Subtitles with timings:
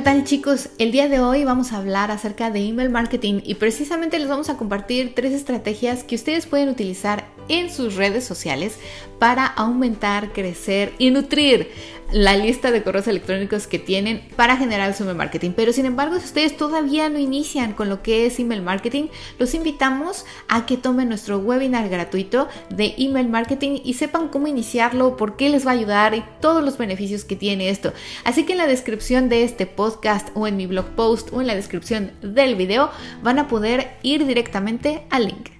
[0.00, 0.70] ¿qué tal chicos?
[0.78, 4.48] El día de hoy vamos a hablar acerca de email marketing y precisamente les vamos
[4.48, 8.78] a compartir tres estrategias que ustedes pueden utilizar en sus redes sociales
[9.18, 11.70] para aumentar, crecer y nutrir
[12.12, 15.52] la lista de correos electrónicos que tienen para generar su email marketing.
[15.54, 19.54] Pero sin embargo, si ustedes todavía no inician con lo que es email marketing, los
[19.54, 25.36] invitamos a que tomen nuestro webinar gratuito de email marketing y sepan cómo iniciarlo, por
[25.36, 27.92] qué les va a ayudar y todos los beneficios que tiene esto.
[28.24, 31.46] Así que en la descripción de este podcast o en mi blog post o en
[31.46, 32.90] la descripción del video
[33.22, 35.59] van a poder ir directamente al link.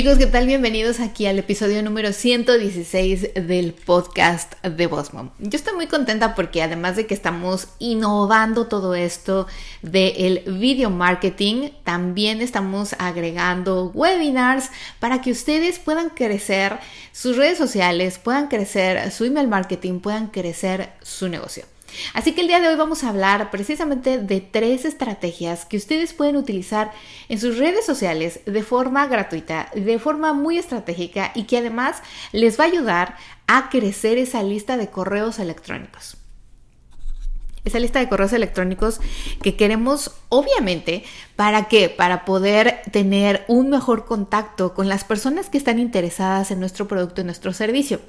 [0.00, 0.46] Chicos, ¿qué tal?
[0.46, 5.28] Bienvenidos aquí al episodio número 116 del podcast de Bosmom.
[5.38, 9.46] Yo estoy muy contenta porque además de que estamos innovando todo esto
[9.82, 14.70] del video marketing, también estamos agregando webinars
[15.00, 16.78] para que ustedes puedan crecer
[17.12, 21.64] sus redes sociales, puedan crecer su email marketing, puedan crecer su negocio.
[22.14, 26.12] Así que el día de hoy vamos a hablar precisamente de tres estrategias que ustedes
[26.12, 26.92] pueden utilizar
[27.28, 32.02] en sus redes sociales de forma gratuita, de forma muy estratégica y que además
[32.32, 36.19] les va a ayudar a crecer esa lista de correos electrónicos
[37.64, 39.00] esa lista de correos electrónicos
[39.42, 41.04] que queremos, obviamente,
[41.36, 41.88] ¿para qué?
[41.88, 47.20] Para poder tener un mejor contacto con las personas que están interesadas en nuestro producto
[47.20, 48.00] y nuestro servicio.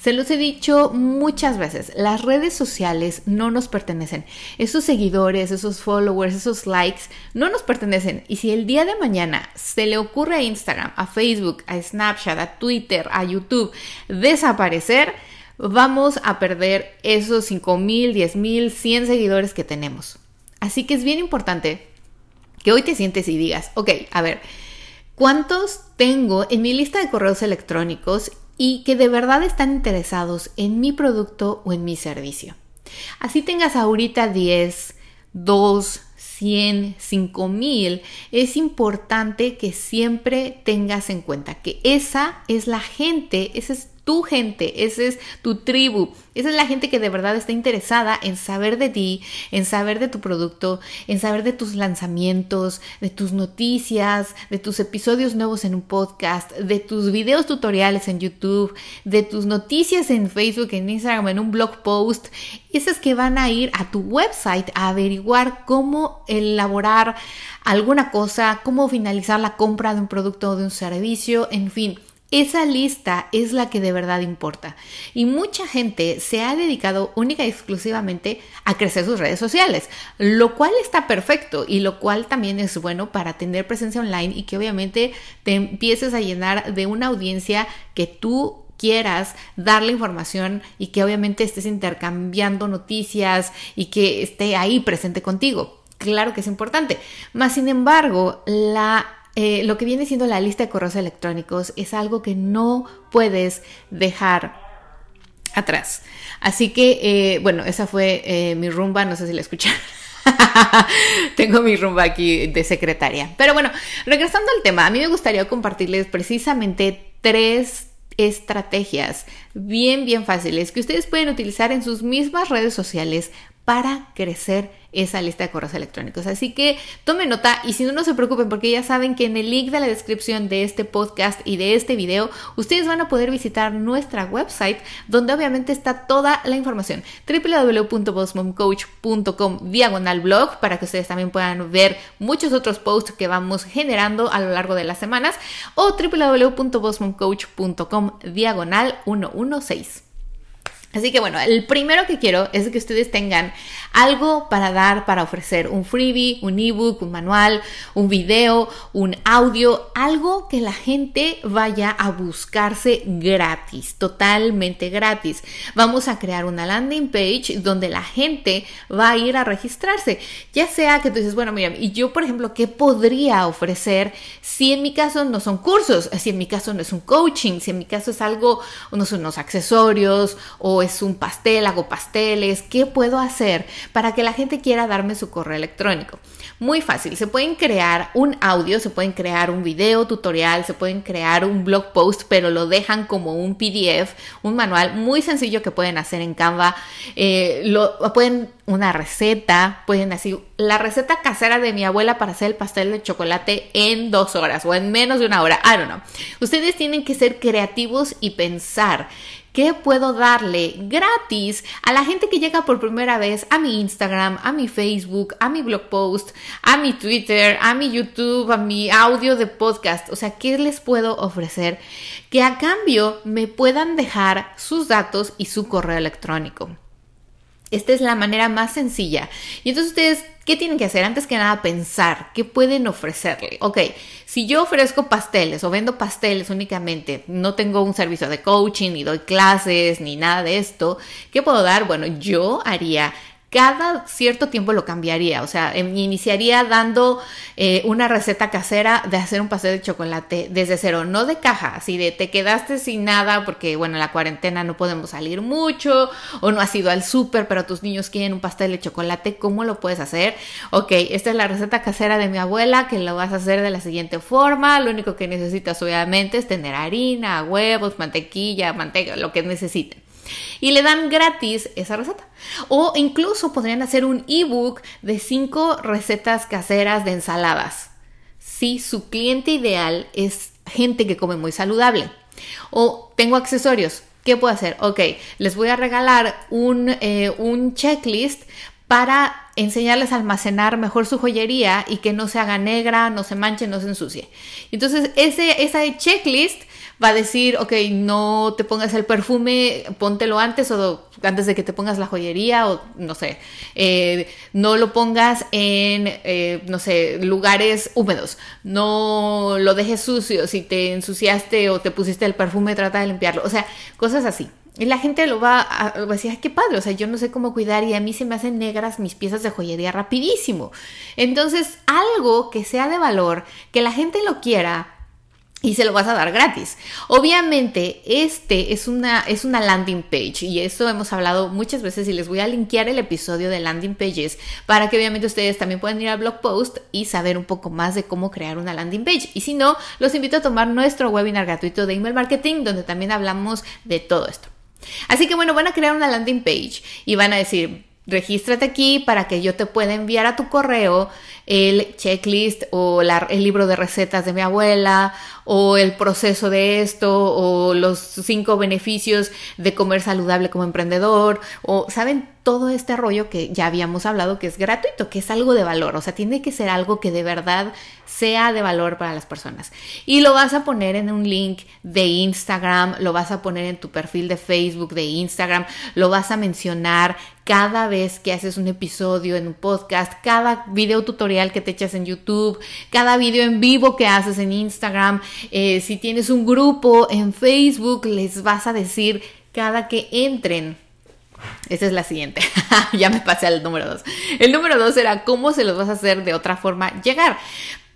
[0.00, 4.24] Se los he dicho muchas veces, las redes sociales no nos pertenecen.
[4.58, 7.02] Esos seguidores, esos followers, esos likes,
[7.34, 8.24] no nos pertenecen.
[8.28, 12.38] Y si el día de mañana se le ocurre a Instagram, a Facebook, a Snapchat,
[12.38, 13.72] a Twitter, a YouTube
[14.08, 15.14] desaparecer,
[15.68, 20.18] vamos a perder esos 5 mil, 10 mil, 100 seguidores que tenemos.
[20.60, 21.86] Así que es bien importante
[22.62, 24.40] que hoy te sientes y digas, ok, a ver,
[25.14, 30.80] ¿cuántos tengo en mi lista de correos electrónicos y que de verdad están interesados en
[30.80, 32.54] mi producto o en mi servicio?
[33.18, 34.94] Así tengas ahorita 10,
[35.32, 42.80] 2, 100, 5 mil, es importante que siempre tengas en cuenta que esa es la
[42.80, 47.10] gente, ese es tu gente, esa es tu tribu, esa es la gente que de
[47.10, 49.22] verdad está interesada en saber de ti,
[49.52, 54.80] en saber de tu producto, en saber de tus lanzamientos, de tus noticias, de tus
[54.80, 60.28] episodios nuevos en un podcast, de tus videos tutoriales en YouTube, de tus noticias en
[60.28, 62.34] Facebook, en Instagram, en un blog post.
[62.72, 67.14] Esas que van a ir a tu website a averiguar cómo elaborar
[67.64, 71.96] alguna cosa, cómo finalizar la compra de un producto o de un servicio, en fin
[72.30, 74.76] esa lista es la que de verdad importa.
[75.14, 80.54] Y mucha gente se ha dedicado única y exclusivamente a crecer sus redes sociales, lo
[80.54, 84.56] cual está perfecto y lo cual también es bueno para tener presencia online y que
[84.56, 91.04] obviamente te empieces a llenar de una audiencia que tú quieras darle información y que
[91.04, 95.80] obviamente estés intercambiando noticias y que esté ahí presente contigo.
[95.98, 96.98] Claro que es importante.
[97.34, 101.94] Más sin embargo, la eh, lo que viene siendo la lista de correos electrónicos es
[101.94, 104.54] algo que no puedes dejar
[105.54, 106.02] atrás.
[106.40, 109.78] Así que, eh, bueno, esa fue eh, mi rumba, no sé si la escucharon.
[111.36, 113.34] Tengo mi rumba aquí de secretaria.
[113.36, 113.70] Pero bueno,
[114.06, 117.86] regresando al tema, a mí me gustaría compartirles precisamente tres
[118.16, 119.24] estrategias
[119.54, 123.30] bien, bien fáciles que ustedes pueden utilizar en sus mismas redes sociales
[123.64, 126.26] para crecer esa lista de correos electrónicos.
[126.26, 129.36] Así que tomen nota y si no, no se preocupen porque ya saben que en
[129.36, 133.08] el link de la descripción de este podcast y de este video, ustedes van a
[133.08, 137.04] poder visitar nuestra website donde obviamente está toda la información.
[137.26, 144.32] www.bossmomcoach.com diagonal blog para que ustedes también puedan ver muchos otros posts que vamos generando
[144.32, 145.36] a lo largo de las semanas
[145.76, 150.09] o www.bossmomcoach.com diagonal 116.
[150.92, 153.52] Así que bueno, el primero que quiero es que ustedes tengan
[153.92, 157.62] algo para dar, para ofrecer, un freebie, un ebook, un manual,
[157.94, 165.44] un video, un audio, algo que la gente vaya a buscarse gratis, totalmente gratis.
[165.76, 170.18] Vamos a crear una landing page donde la gente va a ir a registrarse,
[170.52, 174.72] ya sea que tú dices, bueno, mira, y yo por ejemplo, ¿qué podría ofrecer si
[174.72, 177.70] en mi caso no son cursos, si en mi caso no es un coaching, si
[177.70, 178.60] en mi caso es algo,
[178.90, 184.22] no son unos accesorios o es un pastel, hago pasteles, ¿qué puedo hacer para que
[184.22, 186.18] la gente quiera darme su correo electrónico?
[186.58, 191.00] Muy fácil, se pueden crear un audio, se pueden crear un video tutorial, se pueden
[191.00, 194.12] crear un blog post, pero lo dejan como un PDF,
[194.42, 196.76] un manual muy sencillo que pueden hacer en Canva.
[197.16, 202.48] Eh, lo, pueden una receta, pueden decir la receta casera de mi abuela para hacer
[202.48, 205.60] el pastel de chocolate en dos horas o en menos de una hora.
[205.64, 206.00] I don't know.
[206.40, 209.08] Ustedes tienen que ser creativos y pensar
[209.52, 214.38] ¿Qué puedo darle gratis a la gente que llega por primera vez a mi Instagram,
[214.44, 216.30] a mi Facebook, a mi blog post,
[216.62, 220.08] a mi Twitter, a mi YouTube, a mi audio de podcast?
[220.10, 221.80] O sea, ¿qué les puedo ofrecer?
[222.30, 226.70] Que a cambio me puedan dejar sus datos y su correo electrónico.
[227.72, 229.28] Esta es la manera más sencilla.
[229.64, 231.04] Y entonces ustedes, ¿qué tienen que hacer?
[231.04, 233.56] Antes que nada, pensar qué pueden ofrecerle.
[233.60, 233.78] Ok,
[234.26, 239.04] si yo ofrezco pasteles o vendo pasteles únicamente, no tengo un servicio de coaching, ni
[239.04, 240.98] doy clases, ni nada de esto,
[241.30, 241.86] ¿qué puedo dar?
[241.86, 243.14] Bueno, yo haría
[243.50, 247.20] cada cierto tiempo lo cambiaría, o sea, em, iniciaría dando
[247.56, 251.74] eh, una receta casera de hacer un pastel de chocolate desde cero, no de caja,
[251.74, 256.10] así de te quedaste sin nada porque, bueno, en la cuarentena no podemos salir mucho
[256.40, 259.64] o no has ido al súper, pero tus niños quieren un pastel de chocolate, ¿cómo
[259.64, 260.36] lo puedes hacer?
[260.70, 263.70] Ok, esta es la receta casera de mi abuela que lo vas a hacer de
[263.70, 269.32] la siguiente forma, lo único que necesitas obviamente es tener harina, huevos, mantequilla, manteca, lo
[269.32, 269.99] que necesiten
[270.60, 272.26] y le dan gratis esa receta.
[272.68, 277.90] O incluso podrían hacer un ebook de cinco recetas caseras de ensaladas.
[278.38, 282.10] Si su cliente ideal es gente que come muy saludable.
[282.70, 284.02] O tengo accesorios.
[284.24, 284.76] ¿Qué puedo hacer?
[284.80, 285.00] Ok,
[285.38, 288.42] les voy a regalar un, eh, un checklist
[288.86, 293.34] para enseñarles a almacenar mejor su joyería y que no se haga negra, no se
[293.34, 294.28] manche, no se ensucie.
[294.72, 296.62] Entonces, ese, esa checklist
[297.02, 301.62] va a decir, ok, no te pongas el perfume, póntelo antes o antes de que
[301.62, 303.38] te pongas la joyería o no sé,
[303.74, 310.62] eh, no lo pongas en, eh, no sé, lugares húmedos, no lo dejes sucio, si
[310.62, 314.48] te ensuciaste o te pusiste el perfume, trata de limpiarlo, o sea, cosas así.
[314.78, 317.18] Y la gente lo va a, va a decir, qué padre, o sea, yo no
[317.18, 320.70] sé cómo cuidar y a mí se me hacen negras mis piezas de joyería rapidísimo.
[321.16, 324.99] Entonces, algo que sea de valor, que la gente lo quiera,
[325.62, 326.78] y se lo vas a dar gratis.
[327.08, 332.12] Obviamente, este es una, es una landing page y eso hemos hablado muchas veces y
[332.12, 336.00] les voy a linkear el episodio de landing pages para que obviamente ustedes también puedan
[336.00, 339.30] ir al blog post y saber un poco más de cómo crear una landing page.
[339.34, 343.12] Y si no, los invito a tomar nuestro webinar gratuito de email marketing donde también
[343.12, 344.48] hablamos de todo esto.
[345.08, 348.98] Así que bueno, van a crear una landing page y van a decir, regístrate aquí
[348.98, 351.08] para que yo te pueda enviar a tu correo
[351.46, 355.14] el checklist o el libro de recetas de mi abuela
[355.44, 361.86] o el proceso de esto o los cinco beneficios de comer saludable como emprendedor o
[361.88, 365.64] saben todo este rollo que ya habíamos hablado que es gratuito, que es algo de
[365.64, 367.72] valor, o sea, tiene que ser algo que de verdad
[368.06, 369.72] sea de valor para las personas.
[370.06, 373.78] Y lo vas a poner en un link de Instagram, lo vas a poner en
[373.78, 378.68] tu perfil de Facebook, de Instagram, lo vas a mencionar cada vez que haces un
[378.68, 382.58] episodio en un podcast, cada video tutorial que te echas en YouTube,
[382.90, 385.20] cada video en vivo que haces en Instagram,
[385.50, 389.22] eh, si tienes un grupo en Facebook, les vas a decir
[389.52, 390.76] cada que entren
[391.68, 392.42] esa es la siguiente.
[392.92, 394.02] ya me pasé al número dos.
[394.38, 397.38] El número dos era cómo se los vas a hacer de otra forma llegar.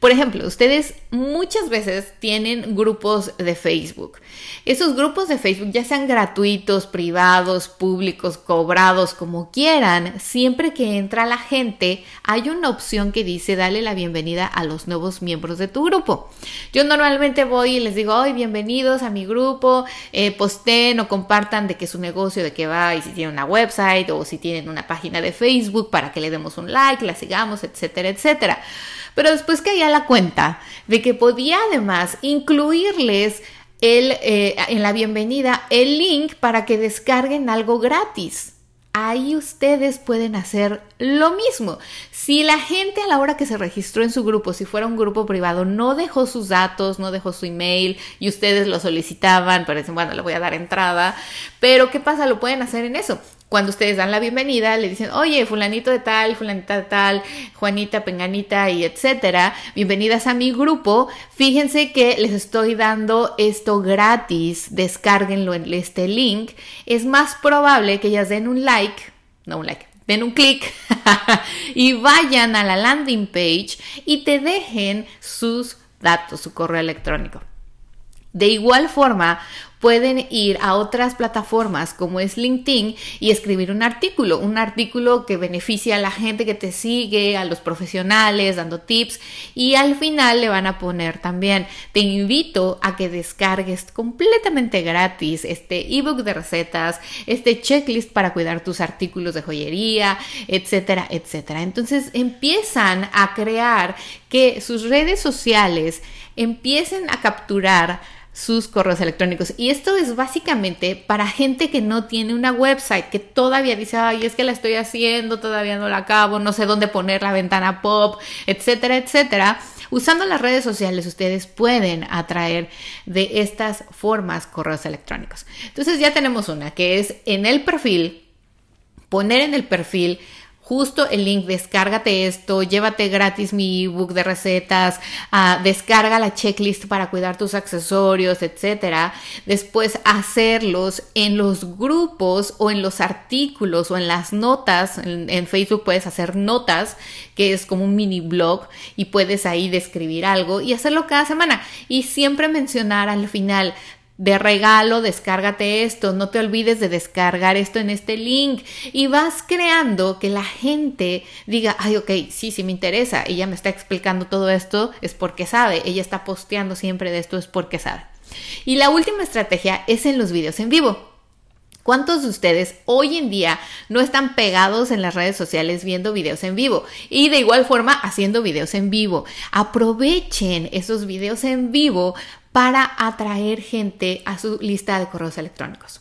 [0.01, 4.19] Por ejemplo, ustedes muchas veces tienen grupos de Facebook.
[4.67, 11.25] Esos grupos de Facebook, ya sean gratuitos, privados, públicos, cobrados, como quieran, siempre que entra
[11.25, 15.69] la gente, hay una opción que dice dale la bienvenida a los nuevos miembros de
[15.69, 16.29] tu grupo.
[16.73, 21.67] Yo normalmente voy y les digo, hoy bienvenidos a mi grupo, eh, posten o compartan
[21.67, 24.37] de qué es su negocio, de qué va y si tienen una website o si
[24.37, 28.63] tienen una página de Facebook para que le demos un like, la sigamos, etcétera, etcétera.
[29.15, 33.43] Pero después caía la cuenta de que podía además incluirles
[33.81, 38.53] el, eh, en la bienvenida el link para que descarguen algo gratis.
[38.97, 41.79] Ahí ustedes pueden hacer lo mismo.
[42.13, 44.97] Si la gente a la hora que se registró en su grupo, si fuera un
[44.97, 49.83] grupo privado, no dejó sus datos, no dejó su email y ustedes lo solicitaban, pero
[49.93, 51.17] bueno, le voy a dar entrada,
[51.59, 52.27] pero ¿qué pasa?
[52.27, 53.21] Lo pueden hacer en eso
[53.55, 57.23] cuando ustedes dan la bienvenida, le dicen, oye, fulanito de tal, fulanita de tal,
[57.55, 61.07] Juanita, Penganita y etcétera, bienvenidas a mi grupo.
[61.37, 66.51] Fíjense que les estoy dando esto gratis, descárguenlo en este link.
[66.85, 69.01] Es más probable que ellas den un like,
[69.47, 70.75] no un like, den un clic
[71.77, 77.41] y vayan a la landing page y te dejen sus datos, su correo electrónico.
[78.35, 79.41] De igual forma,
[79.85, 85.37] pueden ir a otras plataformas como es LinkedIn y escribir un artículo, un artículo que
[85.37, 89.21] beneficie a la gente que te sigue, a los profesionales, dando tips
[89.55, 95.45] y al final le van a poner también, te invito a que descargues completamente gratis
[95.45, 101.61] este ebook de recetas, este checklist para cuidar tus artículos de joyería, etcétera, etcétera.
[101.63, 103.97] Entonces empiezan a crear
[104.31, 106.03] que sus redes sociales
[106.37, 108.01] empiecen a capturar
[108.35, 109.55] sus correos electrónicos.
[109.57, 114.27] Y esto es básicamente para gente que no tiene una website, que todavía dice, ay,
[114.27, 117.81] es que la estoy haciendo, todavía no la acabo, no sé dónde poner la ventana
[117.81, 119.61] pop, etcétera, etcétera.
[119.91, 122.69] Usando las redes sociales ustedes pueden atraer
[123.07, 125.47] de estas formas correos electrónicos.
[125.69, 128.27] Entonces ya tenemos una que es en el perfil,
[129.09, 130.19] poner en el perfil
[130.65, 134.99] justo el link, descárgate esto, llévate gratis mi ebook de recetas,
[135.31, 139.13] ah, descarga la checklist para cuidar tus accesorios, etcétera.
[139.45, 144.97] Después hacerlos en los grupos o en los artículos o en las notas.
[144.97, 146.97] En, en Facebook puedes hacer notas,
[147.35, 148.67] que es como un mini blog
[148.97, 151.63] y puedes ahí describir algo y hacerlo cada semana.
[151.89, 153.75] Y siempre mencionar al final,
[154.17, 159.43] de regalo, descárgate esto, no te olvides de descargar esto en este link y vas
[159.47, 164.27] creando que la gente diga, ay, ok, sí, sí me interesa, ella me está explicando
[164.27, 168.03] todo esto, es porque sabe, ella está posteando siempre de esto, es porque sabe.
[168.65, 171.15] Y la última estrategia es en los videos en vivo.
[171.83, 176.43] ¿Cuántos de ustedes hoy en día no están pegados en las redes sociales viendo videos
[176.43, 176.85] en vivo?
[177.11, 179.27] Y de igual forma haciendo videos en vivo.
[179.53, 182.15] Aprovechen esos videos en vivo
[182.55, 186.01] para atraer gente a su lista de correos electrónicos.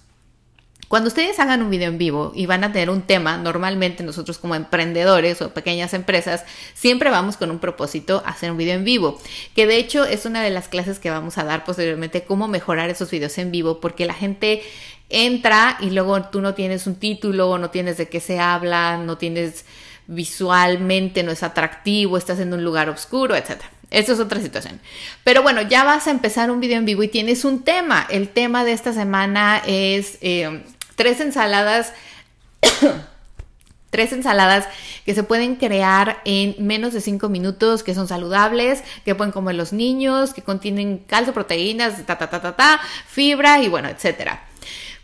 [0.88, 4.38] Cuando ustedes hagan un video en vivo y van a tener un tema, normalmente nosotros
[4.38, 6.46] como emprendedores o pequeñas empresas
[6.76, 9.20] siempre vamos con un propósito hacer un video en vivo,
[9.56, 12.92] que de hecho es una de las clases que vamos a dar posteriormente, cómo mejorar
[12.92, 14.62] esos videos en vivo, porque la gente
[15.10, 19.18] entra y luego tú no tienes un título, no tienes de qué se habla, no
[19.18, 19.66] tienes
[20.06, 23.72] visualmente, no es atractivo, estás en un lugar oscuro, etcétera.
[23.94, 24.82] Eso es otra situación.
[25.24, 28.06] Pero bueno, ya vas a empezar un video en vivo y tienes un tema.
[28.10, 30.64] El tema de esta semana es eh,
[30.96, 31.94] tres ensaladas.
[33.92, 34.68] tres ensaladas
[35.06, 39.54] que se pueden crear en menos de cinco minutos, que son saludables, que pueden comer
[39.54, 44.48] los niños, que contienen calcio, proteínas, ta, ta, ta, ta, ta, fibra y bueno, etcétera.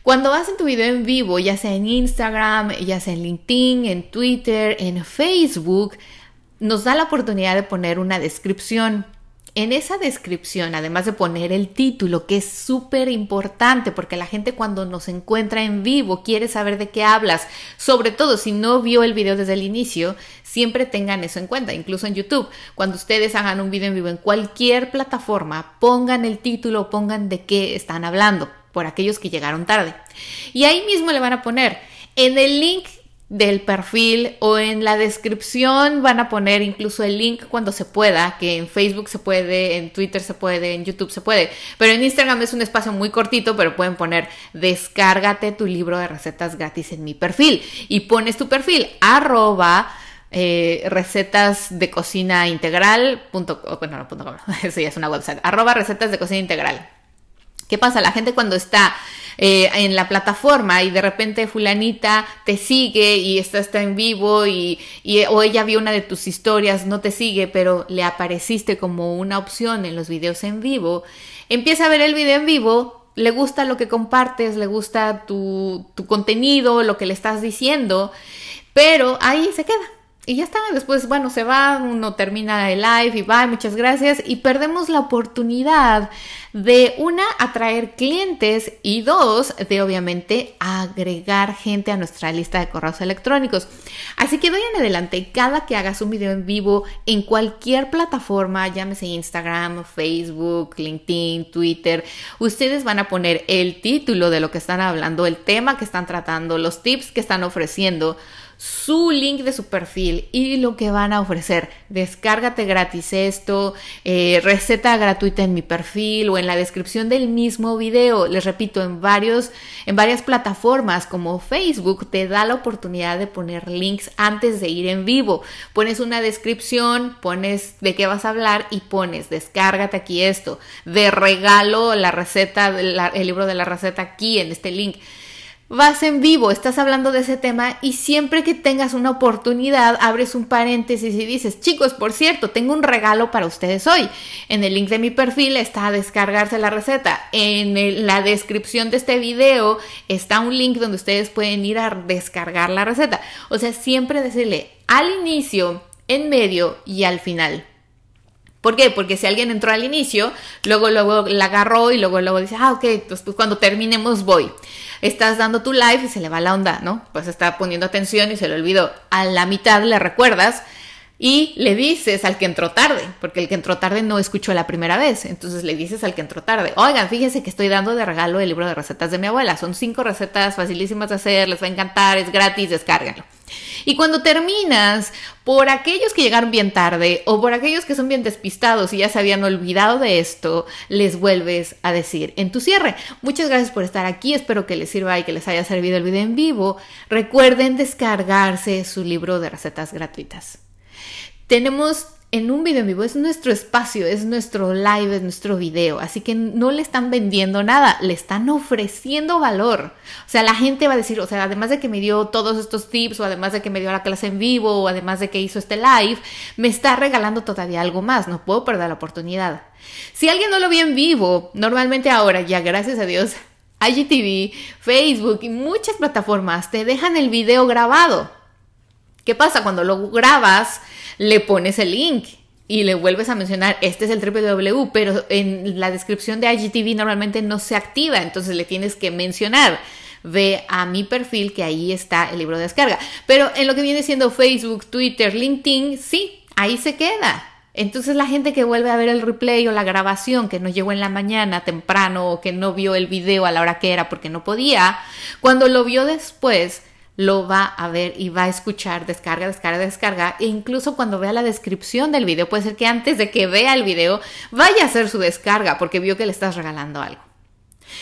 [0.02, 3.86] Cuando vas en tu video en vivo, ya sea en Instagram, ya sea en LinkedIn,
[3.86, 5.96] en Twitter, en Facebook,
[6.60, 9.06] nos da la oportunidad de poner una descripción.
[9.56, 14.54] En esa descripción, además de poner el título, que es súper importante porque la gente
[14.54, 19.02] cuando nos encuentra en vivo quiere saber de qué hablas, sobre todo si no vio
[19.02, 22.48] el video desde el inicio, siempre tengan eso en cuenta, incluso en YouTube.
[22.76, 27.44] Cuando ustedes hagan un video en vivo en cualquier plataforma, pongan el título, pongan de
[27.46, 29.96] qué están hablando, por aquellos que llegaron tarde.
[30.54, 31.80] Y ahí mismo le van a poner
[32.16, 32.86] en el link
[33.30, 38.38] del perfil o en la descripción van a poner incluso el link cuando se pueda,
[38.40, 42.04] que en Facebook se puede, en Twitter se puede, en YouTube se puede, pero en
[42.04, 46.92] Instagram es un espacio muy cortito, pero pueden poner descárgate tu libro de recetas gratis
[46.92, 49.94] en mi perfil y pones tu perfil arroba
[50.32, 55.40] eh, recetas de cocina integral punto, bueno no punto com, eso ya es una website
[55.44, 56.99] arroba recetas de cocina integral
[57.70, 58.02] ¿Qué pasa?
[58.02, 58.96] La gente cuando está
[59.38, 64.48] eh, en la plataforma y de repente fulanita te sigue y está, está en vivo
[64.48, 64.80] y,
[65.30, 69.38] o ella vio una de tus historias, no te sigue, pero le apareciste como una
[69.38, 71.04] opción en los videos en vivo,
[71.48, 75.86] empieza a ver el video en vivo, le gusta lo que compartes, le gusta tu,
[75.94, 78.12] tu contenido, lo que le estás diciendo,
[78.74, 79.99] pero ahí se queda
[80.30, 84.22] y ya está, después, bueno, se va, uno termina el live y va, muchas gracias,
[84.24, 86.12] y perdemos la oportunidad
[86.54, 93.02] de, una, atraer clientes y dos, de obviamente agregar gente a nuestra lista de correos
[93.02, 93.68] electrónicos.
[94.18, 98.68] Así que doy en adelante, cada que hagas un video en vivo en cualquier plataforma,
[98.68, 102.04] llámese Instagram, Facebook, LinkedIn, Twitter,
[102.38, 106.06] ustedes van a poner el título de lo que están hablando, el tema que están
[106.06, 108.16] tratando, los tips que están ofreciendo
[108.60, 111.70] su link de su perfil y lo que van a ofrecer.
[111.88, 113.74] Descárgate gratis esto,
[114.04, 118.28] eh, receta gratuita en mi perfil o en la descripción del mismo video.
[118.28, 119.52] Les repito, en, varios,
[119.86, 124.88] en varias plataformas como Facebook te da la oportunidad de poner links antes de ir
[124.88, 125.42] en vivo.
[125.72, 130.60] Pones una descripción, pones de qué vas a hablar y pones descárgate aquí esto.
[130.84, 134.98] De regalo la receta, el libro de la receta aquí en este link
[135.70, 140.34] vas en vivo, estás hablando de ese tema y siempre que tengas una oportunidad abres
[140.34, 144.10] un paréntesis y dices, chicos, por cierto, tengo un regalo para ustedes hoy.
[144.50, 147.22] En el link de mi perfil está a descargarse la receta.
[147.32, 152.72] En la descripción de este video está un link donde ustedes pueden ir a descargar
[152.72, 153.22] la receta.
[153.50, 157.69] O sea, siempre decirle al inicio, en medio y al final.
[158.62, 158.90] ¿Por qué?
[158.90, 162.74] Porque si alguien entró al inicio, luego, luego la agarró y luego, luego dice, ah,
[162.74, 164.52] ok, pues, pues, cuando terminemos voy.
[165.02, 167.06] Estás dando tu live y se le va la onda, ¿no?
[167.14, 168.92] Pues está poniendo atención y se le olvidó.
[169.12, 170.64] A la mitad le recuerdas
[171.22, 174.66] y le dices al que entró tarde, porque el que entró tarde no escuchó la
[174.66, 175.26] primera vez.
[175.26, 178.48] Entonces le dices al que entró tarde, oigan, fíjense que estoy dando de regalo el
[178.48, 179.58] libro de recetas de mi abuela.
[179.58, 183.26] Son cinco recetas facilísimas de hacer, les va a encantar, es gratis, descárganlo.
[183.84, 185.12] Y cuando terminas,
[185.44, 189.10] por aquellos que llegaron bien tarde o por aquellos que son bien despistados y ya
[189.10, 192.96] se habían olvidado de esto, les vuelves a decir en tu cierre.
[193.22, 196.04] Muchas gracias por estar aquí, espero que les sirva y que les haya servido el
[196.04, 196.78] video en vivo.
[197.10, 200.69] Recuerden descargarse su libro de recetas gratuitas.
[201.50, 206.00] Tenemos en un video en vivo, es nuestro espacio, es nuestro live, es nuestro video,
[206.00, 209.92] así que no le están vendiendo nada, le están ofreciendo valor.
[210.28, 212.60] O sea, la gente va a decir, o sea, además de que me dio todos
[212.60, 215.32] estos tips, o además de que me dio la clase en vivo, o además de
[215.32, 216.20] que hizo este live,
[216.56, 219.64] me está regalando todavía algo más, no puedo perder la oportunidad.
[220.14, 223.32] Si alguien no lo vio en vivo, normalmente ahora, ya gracias a Dios,
[223.82, 228.39] IGTV, Facebook y muchas plataformas te dejan el video grabado.
[229.30, 229.62] ¿Qué pasa?
[229.62, 230.82] Cuando lo grabas,
[231.20, 232.26] le pones el link
[232.68, 236.96] y le vuelves a mencionar, este es el www, pero en la descripción de IGTV
[236.96, 239.80] normalmente no se activa, entonces le tienes que mencionar.
[240.24, 242.98] Ve a mi perfil que ahí está el libro de descarga.
[243.28, 247.48] Pero en lo que viene siendo Facebook, Twitter, LinkedIn, sí, ahí se queda.
[247.76, 250.92] Entonces la gente que vuelve a ver el replay o la grabación que no llegó
[250.92, 254.10] en la mañana temprano o que no vio el video a la hora que era
[254.10, 254.98] porque no podía,
[255.40, 256.82] cuando lo vio después,
[257.20, 260.38] lo va a ver y va a escuchar, descarga, descarga, descarga.
[260.40, 263.74] E incluso cuando vea la descripción del video, puede ser que antes de que vea
[263.74, 264.22] el video
[264.52, 267.22] vaya a hacer su descarga porque vio que le estás regalando algo.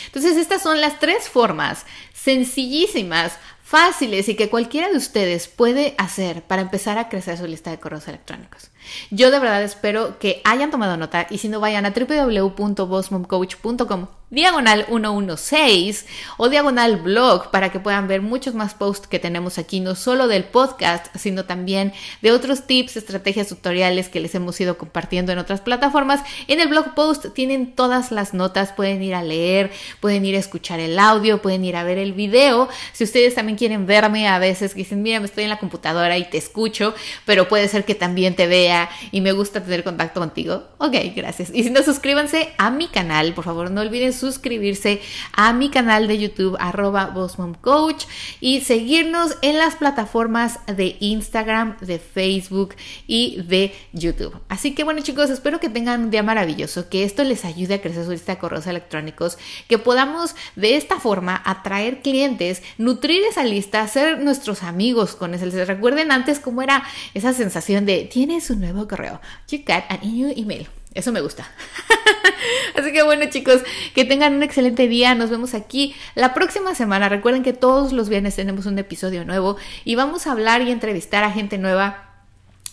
[0.06, 6.42] Entonces, estas son las tres formas sencillísimas, fáciles y que cualquiera de ustedes puede hacer
[6.42, 8.70] para empezar a crecer su lista de correos electrónicos.
[9.10, 14.84] Yo de verdad espero que hayan tomado nota y si no vayan a www.bossmomcoach.com diagonal
[14.88, 19.94] 116 o diagonal blog para que puedan ver muchos más posts que tenemos aquí, no
[19.94, 25.32] solo del podcast, sino también de otros tips, estrategias, tutoriales que les hemos ido compartiendo
[25.32, 26.20] en otras plataformas.
[26.46, 30.40] En el blog post tienen todas las notas, pueden ir a leer, pueden ir a
[30.40, 32.68] escuchar el audio, pueden ir a ver el video.
[32.92, 36.28] Si ustedes también quieren verme a veces, dicen, mira, me estoy en la computadora y
[36.28, 40.64] te escucho, pero puede ser que también te vea y me gusta tener contacto contigo,
[40.78, 41.50] ok, gracias.
[41.54, 45.00] Y si no, suscríbanse a mi canal, por favor, no olviden suscribirse
[45.32, 47.14] a mi canal de YouTube, arroba
[47.60, 48.04] Coach,
[48.40, 52.74] y seguirnos en las plataformas de Instagram, de Facebook
[53.06, 54.38] y de YouTube.
[54.48, 57.80] Así que bueno, chicos, espero que tengan un día maravilloso, que esto les ayude a
[57.80, 63.44] crecer su lista de correos electrónicos, que podamos de esta forma atraer clientes, nutrir esa
[63.44, 65.46] lista, ser nuestros amigos con eso.
[65.64, 69.20] Recuerden antes cómo era esa sensación de tienes un nuevo correo.
[69.48, 70.68] You got a new email.
[70.94, 71.46] Eso me gusta.
[72.74, 73.62] Así que bueno chicos,
[73.94, 75.14] que tengan un excelente día.
[75.14, 77.08] Nos vemos aquí la próxima semana.
[77.08, 81.24] Recuerden que todos los viernes tenemos un episodio nuevo y vamos a hablar y entrevistar
[81.24, 82.08] a gente nueva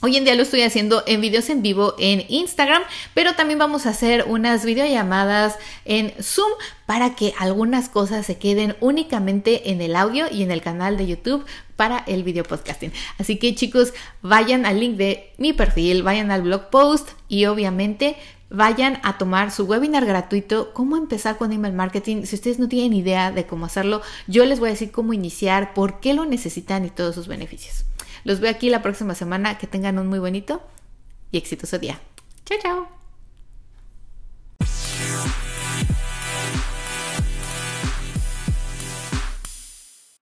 [0.06, 2.84] Hoy en día lo estoy haciendo en videos en vivo en Instagram,
[3.16, 6.52] pero también vamos a hacer unas videollamadas en Zoom
[6.86, 11.08] para que algunas cosas se queden únicamente en el audio y en el canal de
[11.08, 12.92] YouTube para el video podcasting.
[13.18, 18.16] Así que chicos, vayan al link de mi perfil, vayan al blog post y obviamente
[18.50, 22.24] vayan a tomar su webinar gratuito, cómo empezar con email marketing.
[22.24, 25.74] Si ustedes no tienen idea de cómo hacerlo, yo les voy a decir cómo iniciar,
[25.74, 27.86] por qué lo necesitan y todos sus beneficios.
[28.26, 29.58] Los veo aquí la próxima semana.
[29.58, 30.62] Que tengan un muy bonito
[31.32, 32.00] y exitoso día.
[32.44, 33.05] Chao, chao.